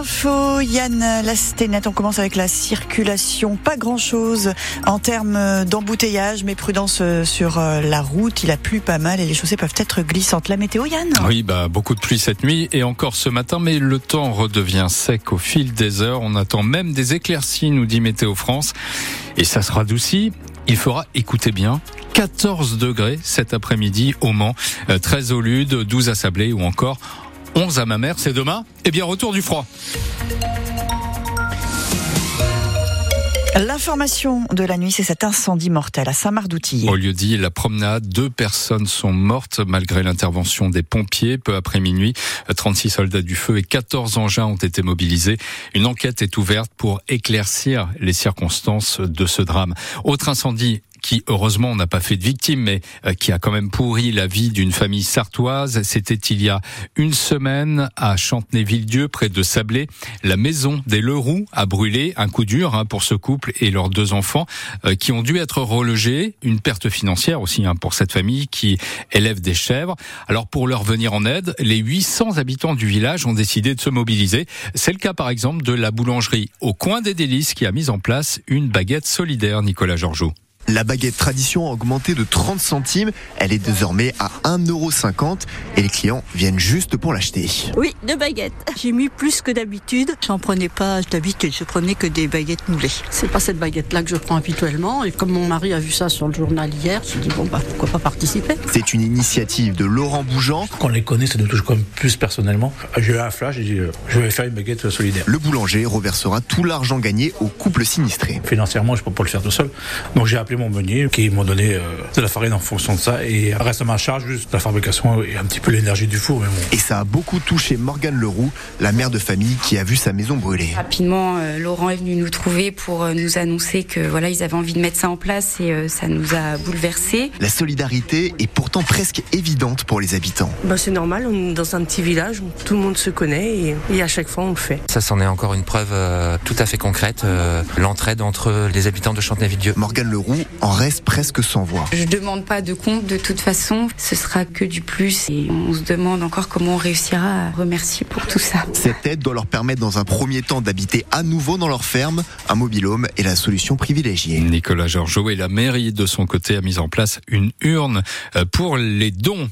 [0.00, 1.86] infos, Yann Lastenet.
[1.86, 3.56] On commence avec la circulation.
[3.56, 4.54] Pas grand-chose
[4.86, 8.42] en termes d'embouteillage, mais prudence sur la route.
[8.42, 10.48] Il a plu pas mal et les chaussées peuvent être glissantes.
[10.48, 11.08] La météo, Yann?
[11.26, 14.86] Oui, bah beaucoup de pluie cette nuit et encore ce matin, mais le temps redevient
[14.88, 16.20] sec au fil des heures.
[16.22, 18.72] On attend même des éclaircies, nous dit Météo France.
[19.36, 20.32] Et ça sera radoucit.
[20.66, 21.80] Il fera, écoutez bien,
[22.14, 24.54] 14 degrés cet après-midi au Mans,
[25.02, 26.98] 13 au Lude, 12 à Sablé ou encore
[27.54, 28.14] 11 à ma mère.
[28.18, 29.66] C'est demain Eh bien, retour du froid.
[33.56, 36.88] L'information de la nuit, c'est cet incendie mortel à Saint-Marc-d'Outilly.
[36.88, 41.36] Au lieu dit la promenade, deux personnes sont mortes malgré l'intervention des pompiers.
[41.36, 42.14] Peu après minuit,
[42.56, 45.36] 36 soldats du feu et 14 engins ont été mobilisés.
[45.74, 49.74] Une enquête est ouverte pour éclaircir les circonstances de ce drame.
[50.04, 53.70] Autre incendie qui heureusement n'a pas fait de victime, mais euh, qui a quand même
[53.70, 55.82] pourri la vie d'une famille sartoise.
[55.82, 56.60] C'était il y a
[56.96, 59.88] une semaine à Chantenay-Villedieu, près de Sablé.
[60.22, 63.90] La maison des Leroux a brûlé, un coup dur hein, pour ce couple et leurs
[63.90, 64.46] deux enfants,
[64.84, 66.34] euh, qui ont dû être relogés.
[66.42, 68.78] Une perte financière aussi hein, pour cette famille qui
[69.12, 69.96] élève des chèvres.
[70.28, 73.90] Alors pour leur venir en aide, les 800 habitants du village ont décidé de se
[73.90, 74.46] mobiliser.
[74.74, 77.90] C'est le cas par exemple de la boulangerie au coin des délices qui a mis
[77.90, 80.32] en place une baguette solidaire, Nicolas Georgeau.
[80.68, 83.10] La baguette tradition a augmenté de 30 centimes.
[83.38, 85.40] Elle est désormais à 1,50€
[85.76, 87.50] et les clients viennent juste pour l'acheter.
[87.76, 88.52] Oui, deux baguettes.
[88.80, 90.12] J'ai mis plus que d'habitude.
[90.24, 92.90] J'en prenais pas d'habitude, je prenais que des baguettes moulées.
[93.10, 96.08] C'est pas cette baguette-là que je prends habituellement et comme mon mari a vu ça
[96.08, 98.54] sur le journal hier, je me dit bon bah pourquoi pas participer?
[98.70, 100.68] C'est une initiative de Laurent Bougeant.
[100.78, 102.72] Quand on les connaît, ça nous touche quand même plus personnellement.
[102.96, 105.24] J'ai eu un flash, j'ai dit euh, je vais faire une baguette solidaire.
[105.26, 108.40] Le boulanger reversera tout l'argent gagné au couple sinistré.
[108.44, 109.68] Financièrement, je peux pas le faire tout seul.
[110.14, 111.80] Donc j'ai appelé mon meunier qui m'ont donné euh,
[112.16, 115.22] de la farine en fonction de ça et reste à ma charge juste la fabrication
[115.22, 116.42] et un petit peu l'énergie du four.
[116.72, 120.12] Et ça a beaucoup touché Morgane Leroux, la mère de famille qui a vu sa
[120.12, 120.70] maison brûler.
[120.74, 124.54] Rapidement, euh, Laurent est venu nous trouver pour euh, nous annoncer que voilà, ils avaient
[124.54, 127.30] envie de mettre ça en place et ça nous a bouleversés.
[127.40, 130.50] La solidarité est pourtant presque évidente pour les habitants.
[130.64, 133.76] Bah, c'est normal, on est dans un petit village où tout le monde se connaît
[133.90, 134.80] et, à chaque fois on le fait.
[134.90, 135.90] Ça, c'en est encore une preuve
[136.44, 137.24] tout à fait concrète,
[137.76, 139.74] l'entraide entre les habitants de Chantenay-Villedieu.
[139.76, 141.84] Morgane Leroux en reste presque sans voix.
[141.92, 145.72] Je demande pas de compte de toute façon, ce sera que du plus et on
[145.74, 148.64] se demande encore comment on réussira à remercier pour tout ça.
[148.72, 152.22] Cette aide doit leur permettre dans un premier temps d'habiter à nouveau dans leur ferme.
[152.48, 154.40] Un mobilhome est la solution privilégiée.
[154.40, 158.02] Nicolas Georgeot et la mairie de son côté a mis en place une urne
[158.36, 159.48] euh, pour les dons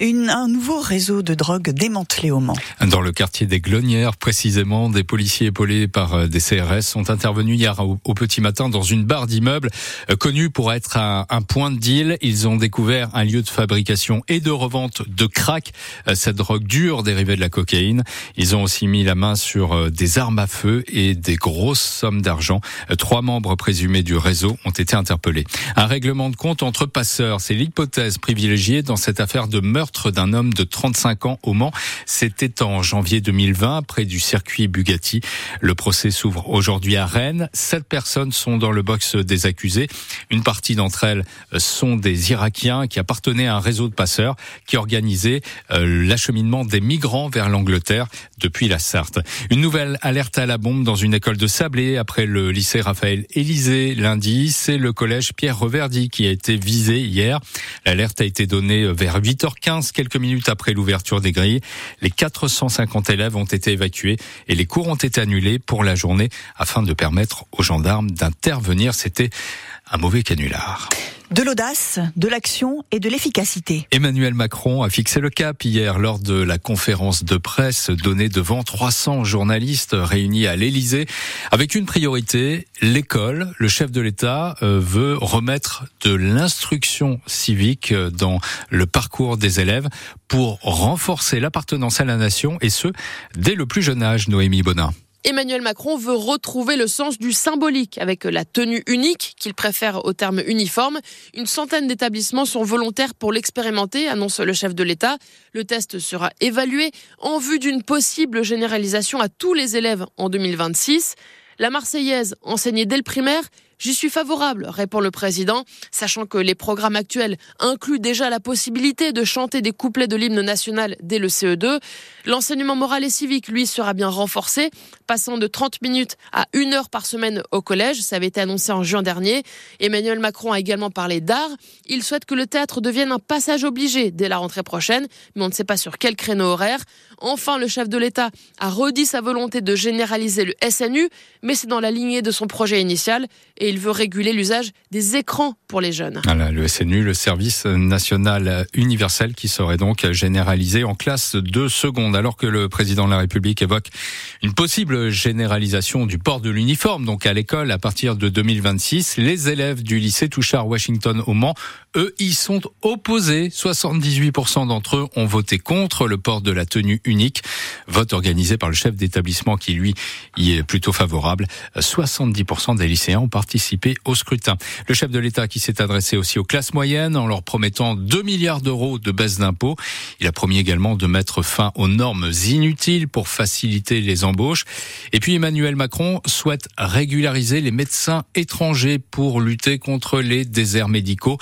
[0.00, 2.56] un nouveau réseau de drogue démantelé au Mans.
[2.90, 7.58] Dans le quartier des Glonnières, précisément, des policiers épaulés par euh, des CRS sont intervenus
[7.58, 9.70] hier au, petit matin dans une barre d'immeubles
[10.10, 12.18] euh, connue pour être un, un, point de deal.
[12.20, 15.72] Ils ont découvert un lieu de fabrication et de revente de crack,
[16.08, 18.04] euh, cette drogue dure dérivée de la cocaïne.
[18.36, 22.22] Ils ont aussi mis la main sur des armes à feu et des grosses sommes
[22.22, 22.60] d'argent.
[22.98, 25.44] Trois membres présumés du réseau ont été interpellés.
[25.76, 30.32] Un règlement de compte entre passeurs, c'est l'hypothèse privilégiée dans cette affaire de meurtre d'un
[30.32, 31.72] homme de 35 ans au Mans.
[32.06, 35.20] C'était en janvier 2020, près du circuit Bugatti.
[35.60, 37.48] Le procès s'ouvre aujourd'hui à Rennes.
[37.52, 39.88] Sept personnes sont dans le box des accusés.
[40.30, 41.24] Une partie d'entre elles
[41.56, 44.36] sont des Irakiens qui appartenaient à un réseau de passeurs
[44.66, 48.06] qui organisait euh, l'acheminement des migrants vers l'Angleterre
[48.38, 49.18] depuis la Sarthe.
[49.50, 53.26] Une nouvelle alerte à la bombe dans une école de Sablé après le lycée Raphaël
[53.34, 54.52] Élysée lundi.
[54.52, 57.40] C'est le collège Pierre Reverdy qui a été visé hier.
[57.84, 61.60] L'alerte a été donnée vers 8 h 15 quelques minutes après l'ouverture des grilles.
[62.00, 66.28] Les 450 élèves ont été évacués et les cours ont été annulés pour la journée
[66.56, 68.94] afin de permettre aux gendarmes d'intervenir.
[68.94, 69.30] C'était
[69.90, 70.88] un mauvais canular.
[71.30, 73.86] De l'audace, de l'action et de l'efficacité.
[73.90, 78.62] Emmanuel Macron a fixé le cap hier lors de la conférence de presse donnée devant
[78.62, 81.06] 300 journalistes réunis à l'Élysée
[81.50, 83.52] avec une priorité, l'école.
[83.58, 88.40] Le chef de l'État euh, veut remettre de l'instruction civique dans
[88.70, 89.88] le parcours des élèves
[90.28, 92.88] pour renforcer l'appartenance à la nation et ce,
[93.36, 94.94] dès le plus jeune âge, Noémie Bonin.
[95.24, 100.12] Emmanuel Macron veut retrouver le sens du symbolique avec la tenue unique qu'il préfère au
[100.12, 101.00] terme uniforme.
[101.34, 105.18] Une centaine d'établissements sont volontaires pour l'expérimenter, annonce le chef de l'État.
[105.52, 111.16] Le test sera évalué en vue d'une possible généralisation à tous les élèves en 2026.
[111.58, 113.42] La Marseillaise, enseignée dès le primaire,
[113.78, 119.12] J'y suis favorable, répond le président, sachant que les programmes actuels incluent déjà la possibilité
[119.12, 121.78] de chanter des couplets de l'hymne national dès le CE2.
[122.26, 124.70] L'enseignement moral et civique, lui, sera bien renforcé,
[125.06, 128.00] passant de 30 minutes à une heure par semaine au collège.
[128.00, 129.44] Ça avait été annoncé en juin dernier.
[129.78, 131.50] Emmanuel Macron a également parlé d'art.
[131.86, 135.48] Il souhaite que le théâtre devienne un passage obligé dès la rentrée prochaine, mais on
[135.48, 136.80] ne sait pas sur quel créneau horaire.
[137.20, 141.08] Enfin, le chef de l'État a redit sa volonté de généraliser le SNU,
[141.42, 143.28] mais c'est dans la lignée de son projet initial
[143.68, 146.20] il veut réguler l'usage des écrans pour les jeunes.
[146.24, 152.16] Voilà, le SNU, le service national universel qui serait donc généralisé en classe de seconde,
[152.16, 153.88] alors que le président de la République évoque
[154.42, 159.16] une possible généralisation du port de l'uniforme, donc à l'école à partir de 2026.
[159.18, 161.54] Les élèves du lycée Touchard-Washington au Mans,
[161.96, 163.48] eux, y sont opposés.
[163.48, 167.42] 78% d'entre eux ont voté contre le port de la tenue unique.
[167.86, 169.94] Vote organisé par le chef d'établissement qui, lui,
[170.36, 171.46] y est plutôt favorable.
[171.76, 174.56] 70% des lycéens ont participé au scrutin.
[174.86, 178.22] Le chef de l'État qui s'est adressé aussi aux classes moyennes en leur promettant 2
[178.22, 179.76] milliards d'euros de baisse d'impôts.
[180.20, 184.64] Il a promis également de mettre fin aux normes inutiles pour faciliter les embauches.
[185.12, 191.38] Et puis Emmanuel Macron souhaite régulariser les médecins étrangers pour lutter contre les déserts médicaux.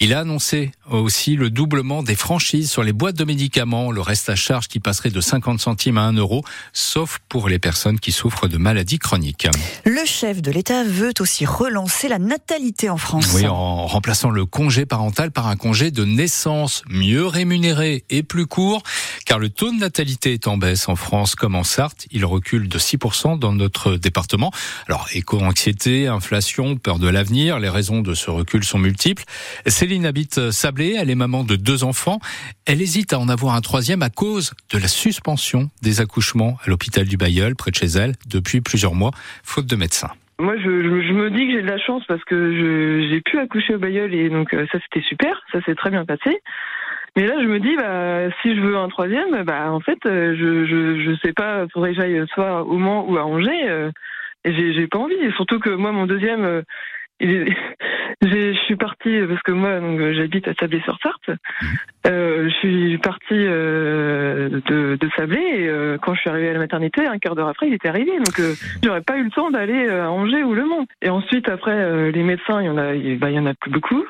[0.00, 4.28] Il a annoncé aussi le doublement des franchises sur les boîtes de médicaments, le reste
[4.28, 8.10] à charge qui passerait de 50 centimes à 1 euro, sauf pour les personnes qui
[8.10, 9.46] souffrent de maladies chroniques.
[9.84, 13.32] Le chef de l'État veut aussi relancer la natalité en France.
[13.34, 18.46] Oui, en remplaçant le congé parental par un congé de naissance mieux rémunéré et plus
[18.46, 18.82] court,
[19.24, 22.06] car le taux de natalité est en baisse en France comme en Sarthe.
[22.10, 24.50] Il recule de 6% dans notre département.
[24.88, 29.24] Alors, éco-anxiété, inflation, peur de l'avenir, les raisons de ce recul sont multiples.
[29.66, 32.18] Céline habite Sablé, elle est maman de deux enfants.
[32.66, 36.70] Elle hésite à en avoir un troisième à cause de la suspension des accouchements à
[36.70, 39.10] l'hôpital du Bayeul, près de chez elle, depuis plusieurs mois,
[39.42, 40.10] faute de médecins.
[40.40, 43.78] Moi, je, me dis que j'ai de la chance parce que j'ai pu accoucher au
[43.78, 46.40] Bayeul et donc ça c'était super, ça s'est très bien passé.
[47.16, 50.66] Mais là, je me dis, bah, si je veux un troisième, bah, en fait, je,
[50.66, 53.68] je, je sais pas, faudrait que j'aille soit au Mans ou à Angers.
[53.68, 53.90] Euh,
[54.44, 55.14] j'ai pas envie.
[55.36, 56.62] Surtout que moi, mon deuxième, euh,
[57.20, 61.38] je suis partie parce que moi, donc, j'habite à Sablé-sur-Sarthe.
[62.06, 66.54] Euh, je suis partie euh, de, de, Sablé et euh, quand je suis arrivée à
[66.54, 68.12] la maternité, un quart d'heure après, il était arrivé.
[68.16, 70.86] Donc, euh, j'aurais pas eu le temps d'aller à Angers ou Le Mans.
[71.02, 74.04] Et ensuite, après, les médecins, il y en a, bah, y en a plus beaucoup.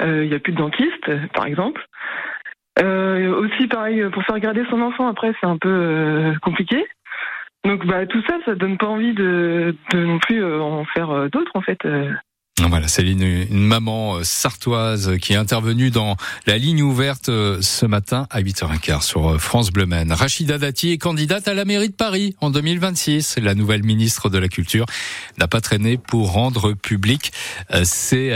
[0.00, 1.80] Il y a plus de dentistes, par exemple.
[2.82, 6.84] Aussi, pareil, pour faire garder son enfant, après, c'est un peu compliqué.
[7.64, 11.52] Donc, bah, tout ça, ça donne pas envie de, de non plus en faire d'autres,
[11.54, 11.78] en fait.
[12.62, 16.16] Voilà, Céline, une maman euh, sartoise qui est intervenue dans
[16.46, 20.12] la ligne ouverte euh, ce matin à 8h15 sur euh, France Bleu Maine.
[20.12, 23.38] Rachida Dati est candidate à la mairie de Paris en 2026.
[23.42, 24.86] La nouvelle ministre de la Culture
[25.36, 27.32] n'a pas traîné pour rendre public
[27.82, 28.32] ses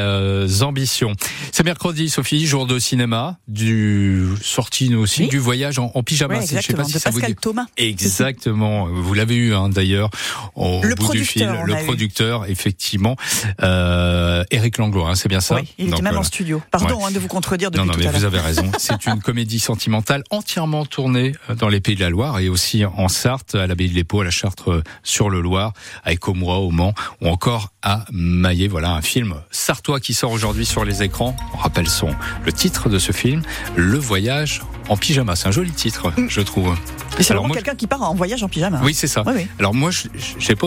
[0.63, 1.13] ambitions.
[1.53, 6.39] C'est mercredi, Sophie, jour de cinéma, du sortie aussi du voyage en, pyjama.
[6.39, 7.37] Oui, je sais pas si ça vous dit.
[7.37, 7.67] Thomas.
[7.77, 8.87] Exactement.
[8.87, 10.11] Vous l'avez eu hein, d'ailleurs
[10.57, 11.63] au le bout du film.
[11.65, 13.17] Le producteur, effectivement.
[13.63, 14.08] Euh,
[14.51, 16.63] Eric Langlois, hein, c'est bien ça Oui, il était même en studio.
[16.71, 18.71] Pardon hein, de vous contredire depuis Non, non, mais vous avez raison.
[18.79, 22.85] C'est une comédie sentimentale entièrement tournée euh, dans les Pays de la Loire et aussi
[22.85, 25.73] en Sarthe, à l'abbaye de l'Épau, à la Chartre euh, sur le Loir,
[26.05, 28.69] à Écomois, au Mans ou encore à Maillet.
[28.69, 31.37] Voilà un film sartois qui sort aujourd'hui sur les écrans.
[31.55, 32.11] On rappelle son
[32.45, 33.43] le titre de ce film,
[33.77, 35.37] Le voyage en pyjama.
[35.37, 36.29] C'est un joli titre, mm.
[36.29, 36.77] je trouve.
[37.21, 38.81] C'est vraiment quelqu'un qui part en voyage en pyjama.
[38.83, 39.25] Oui, c'est ça.
[39.59, 39.91] Alors moi,
[40.39, 40.67] j'ai pas